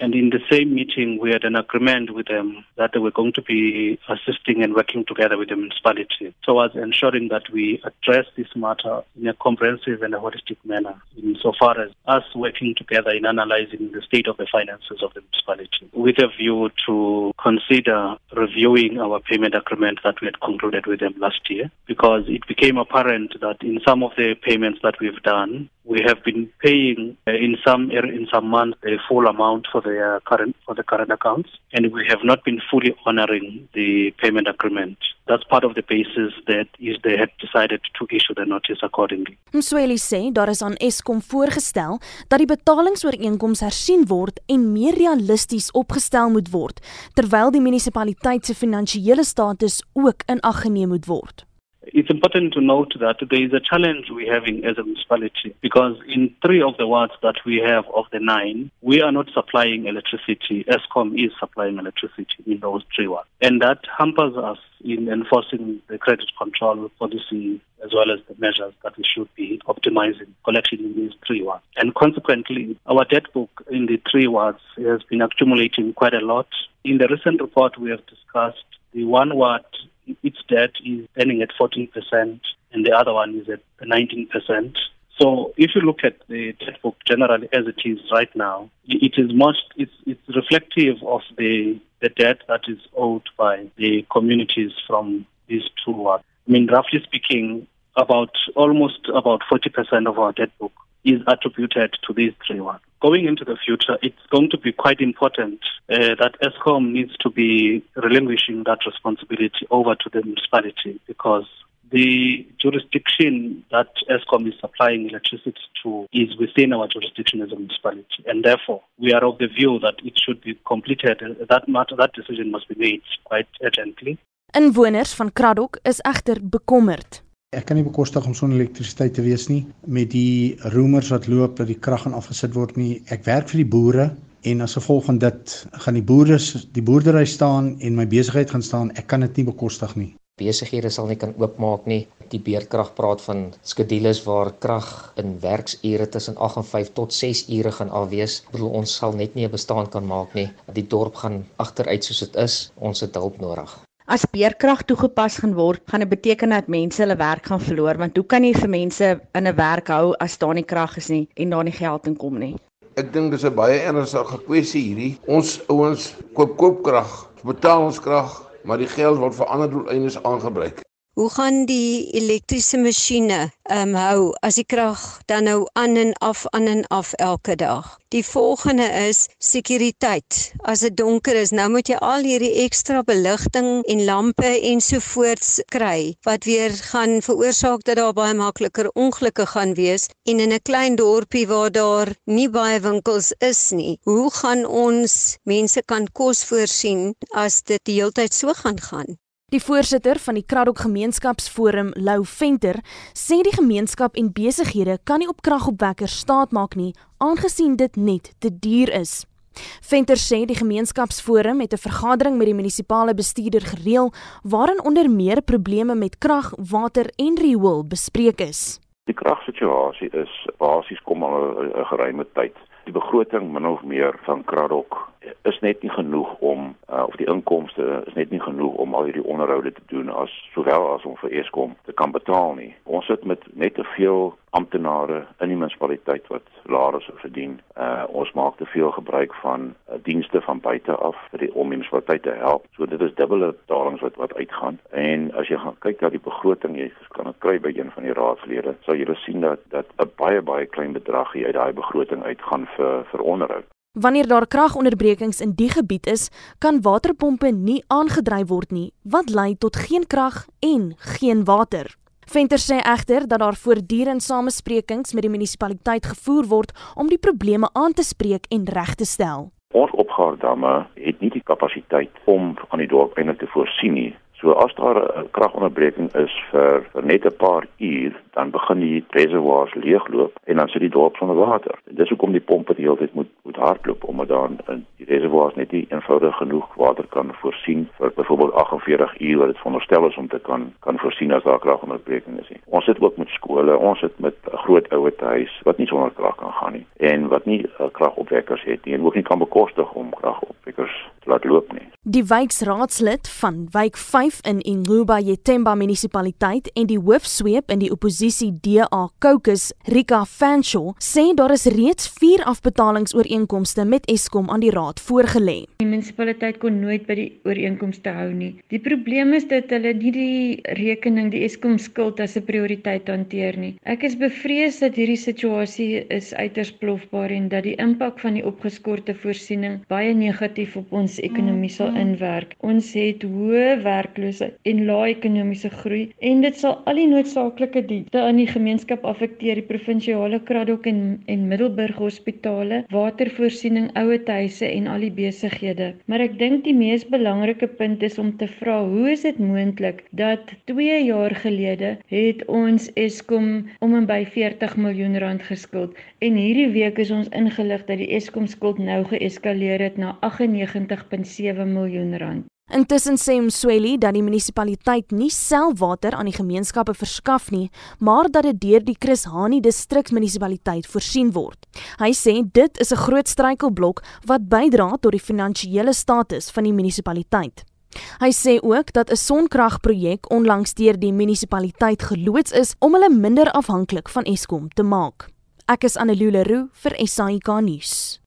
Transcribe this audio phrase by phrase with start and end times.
[0.00, 3.32] And in the same meeting, we had an agreement with them that they were going
[3.34, 6.34] to be assisting and working together with the municipality.
[6.42, 11.80] Towards ensuring that we address this matter in a comprehensive and a holistic manner, insofar
[11.80, 16.18] as us working together in analyzing the state of the finances of the municipality, with
[16.18, 21.48] a view to consider reviewing our payment agreement that we had concluded with them last
[21.48, 26.00] year, because it became apparent that in some of the payments that we've done, we
[26.06, 30.20] have been paying uh, in some in some months a full amount for the uh,
[30.30, 34.98] current for the current accounts, and we have not been fully honoring the payment agreement.
[35.26, 39.36] That's part of the basis that is they had decided to issue the notice accordingly.
[39.52, 45.70] Msweli sê daar is aan Eskom voorgestel dat die betalingsooreenkoms hersien word en meer realisties
[45.70, 46.80] opgestel moet word,
[47.14, 51.44] terwyl die munisipaliteit se finansiële status ook in ag geneem moet word.
[51.86, 55.96] It's important to note that there is a challenge we're having as a municipality because
[56.08, 59.86] in three of the wards that we have of the nine, we are not supplying
[59.86, 60.64] electricity.
[60.64, 63.28] ESCOM is supplying electricity in those three wards.
[63.42, 68.72] And that hampers us in enforcing the credit control policy as well as the measures
[68.82, 71.64] that we should be optimizing collection in these three wards.
[71.76, 76.48] And consequently, our debt book in the three wards has been accumulating quite a lot.
[76.82, 79.64] In the recent report, we have discussed the one ward
[80.22, 81.88] its debt is standing at 14%
[82.72, 84.76] and the other one is at 19%.
[85.20, 89.14] So if you look at the debt book generally as it is right now, it
[89.16, 94.72] is much it's it's reflective of the the debt that is owed by the communities
[94.86, 96.08] from these two.
[96.08, 100.72] I mean, roughly speaking, about almost about 40% of our debt book
[101.04, 102.82] is attributed to these three wards.
[103.04, 105.60] Going into the future, it's going to be quite important
[105.92, 111.44] uh, that ESCOM needs to be relinquishing that responsibility over to the municipality because
[111.90, 118.24] the jurisdiction that ESCOM is supplying electricity to is within our jurisdiction as a municipality.
[118.24, 121.20] And therefore, we are of the view that it should be completed.
[121.50, 124.16] That matter, that decision must be made quite urgently.
[124.54, 127.20] Inwoners van Kraddock is egter bekommerd.
[127.54, 131.60] Ek kan nie bekostig om sonder elektrisiteit te wees nie met die roemers wat loop
[131.60, 133.02] dat die krag gaan afgesit word nie.
[133.14, 134.06] Ek werk vir die boere
[134.50, 136.38] en as gevolg van dit gaan die boere
[136.74, 138.90] die boerdery staan en my besigheid gaan staan.
[138.98, 140.10] Ek kan dit nie bekostig nie.
[140.40, 142.00] Besighede sal nie kan oopmaak nie.
[142.32, 144.90] Die beerdkrag praat van skedules waar krag
[145.22, 148.40] in werksure tussen 8 en 5 tot 6 ure gaan afwees.
[148.48, 150.50] Ek bedoel ons sal net nie 'n bestaan kan maak nie.
[150.74, 152.62] Die dorp gaan agteruit soos dit is.
[152.74, 153.83] Ons het hulp nodig.
[154.04, 158.18] As beerkrag toegepas gaan word, gaan dit beteken dat mense hulle werk gaan verloor want
[158.20, 159.08] hoe kan jy vir mense
[159.40, 162.36] in 'n werk hou as daar nie krag is nie en daar nie geld inkom
[162.38, 162.52] nie?
[163.00, 165.18] Ek dink dis 'n baie ernstige kwessie hierdie.
[165.26, 170.83] Ons ouens koop koopkrag, betaal ons krag, maar die geld word vir ander doeleindes aangebruik.
[171.14, 173.36] Hoe gaan die elektriese masjiene
[173.70, 177.92] um, hou as die krag dan nou aan en af aan en af elke dag?
[178.10, 180.40] Die volgende is sekuriteit.
[180.66, 186.16] As dit donker is, nou moet jy al hierdie ekstra beligting en lampe ensovoorts kry
[186.26, 190.98] wat weer gaan veroorsaak dat daar baie makliker ongelukke gaan wees en in 'n klein
[190.98, 194.00] dorpie waar daar nie baie winkels is nie.
[194.02, 199.18] Hoe gaan ons mense kan kos voorsien as dit die hele tyd so gaan gaan?
[199.54, 202.80] Die voorsitter van die Kraddock Gemeenskapsforum, Lou Venter,
[203.14, 206.90] sê die gemeenskap en besighede kan nie op kragopwekkers staatmaak nie,
[207.22, 209.12] aangesien dit net te duur is.
[209.86, 214.10] Venter sê die gemeenskapsforum het 'n vergadering met die munisipale bestuurder gereël
[214.42, 218.80] waarin onder meer probleme met krag, water en riool bespreek is.
[219.06, 222.56] Die kragsituasie is basies kom al 'n geruime tyd.
[222.84, 227.28] Die begroting min of meer van Kraddock is net nie genoeg om uh, of die
[227.30, 231.16] inkomste is net nie genoeg om al hierdie onderhoude te doen as sowel as om
[231.22, 232.72] vir Eskom te kan betaal nie.
[232.84, 236.46] Ons sit met net te veel amptenare in die munisipaliteit wat
[236.94, 237.58] as verdien.
[237.76, 241.68] Uh ons maak te veel gebruik van uh, dienste van buite af vir die om
[241.68, 242.66] die munisipaliteit te help.
[242.76, 244.78] So dit is dubbele betalings wat wat uitgaan.
[244.90, 248.06] En as jy gaan kyk na die begroting, jy kan dit kry by een van
[248.06, 251.72] die raadslede, sal jy sien dat dat 'n baie baie klein bedrag hier uit daai
[251.72, 253.73] begroting uitgaan vir vir onderhoud.
[253.94, 259.54] Wanneer daar kragonderbrekings in die gebied is, kan waterpompe nie aangedryf word nie, wat lei
[259.54, 261.86] tot geen krag en geen water.
[262.26, 267.70] Venter sê egter dat daar voortdurend samesprekings met die munisipaliteit gevoer word om die probleme
[267.72, 269.52] aan te spreek en reg te stel.
[269.70, 274.10] Ons opgaardamme het nie die kapasiteit om aan die dorp eintlik te voorsien nie.
[274.40, 279.04] So as daar 'n kragonderbreking is vir, vir net 'n paar uur, dan begin die
[279.10, 281.78] reservoirs leegloop en dan sit die dorp sonder water.
[281.90, 285.54] Dis hoekom die pompe die hele tyd moet moet hardloop omdat daar in die reservoirs
[285.54, 290.16] net nie eenvoudig genoeg water kan voorsien vir byvoorbeeld 48 uur wat dit veronderstel is
[290.16, 292.60] om te kan kan voorsien as daar kragonderbreking is nie.
[292.64, 296.36] Ons sit ook met skole, ons sit met 'n groot ouetehuis wat nie sonder krag
[296.36, 299.92] kan gaan nie en wat nie uh, kragopwekkers het nie en ook nie kan bekostig
[299.92, 301.93] om kragopwekkers te laat loop nie.
[302.06, 308.50] Die wijkraadslid van wijk 5 in Ingquba Yetemba munisipaliteit en die hoofsweep in die oppositie
[308.60, 315.00] DA Caucus, Rika Fanshaw, sê daar is reeds 4 afbetalingsooreenkomste met Eskom aan die raad
[315.00, 315.54] voorgelê.
[315.80, 318.50] Die munisipaliteit kon nooit by die ooreenkomste hou nie.
[318.68, 323.56] Die probleem is dat hulle nie die rekening, die Eskom skuld as 'n prioriteit hanteer
[323.56, 323.78] nie.
[323.84, 328.44] Ek is bevrees dat hierdie situasie is uiters plofbaar en dat die impak van die
[328.44, 332.54] opgeskorte voorsiening baie negatief op ons ekonomie sal inwerk.
[332.64, 338.20] Ons het hoë werkloosheid en lae ekonomiese groei en dit sal al die noodsaaklike dienste
[338.20, 345.06] aan die gemeenskap affekteer, die provinsiale Kraddock en en Middelburg hospitale, watervoorsiening, ouetehuise en al
[345.06, 345.92] die besighede.
[346.10, 350.04] Maar ek dink die mees belangrike punt is om te vra, hoe is dit moontlik
[350.10, 356.38] dat 2 jaar gelede het ons Eskom om en by 40 miljoen rand geskuld en
[356.40, 361.83] hierdie week is ons ingelig dat die Eskom skuld nou geeskaleer het na 98.7 miljoen
[361.84, 362.50] miljoen rand.
[362.72, 367.68] Intussen sê Msweli dat die munisipaliteit nie self water aan die gemeenskappe verskaf nie,
[368.00, 371.68] maar dat dit deur die Chris Hani distriksmunisipaliteit voorsien word.
[372.00, 376.72] Hy sê dit is 'n groot struikelblok wat bydra tot die finansiële status van die
[376.72, 377.64] munisipaliteit.
[378.20, 383.52] Hy sê ook dat 'n sonkragprojek onlangs deur die munisipaliteit geloods is om hulle minder
[383.52, 385.28] afhanklik van Eskom te maak.
[385.66, 388.23] Ek is Annelule Roo vir SAK nuus.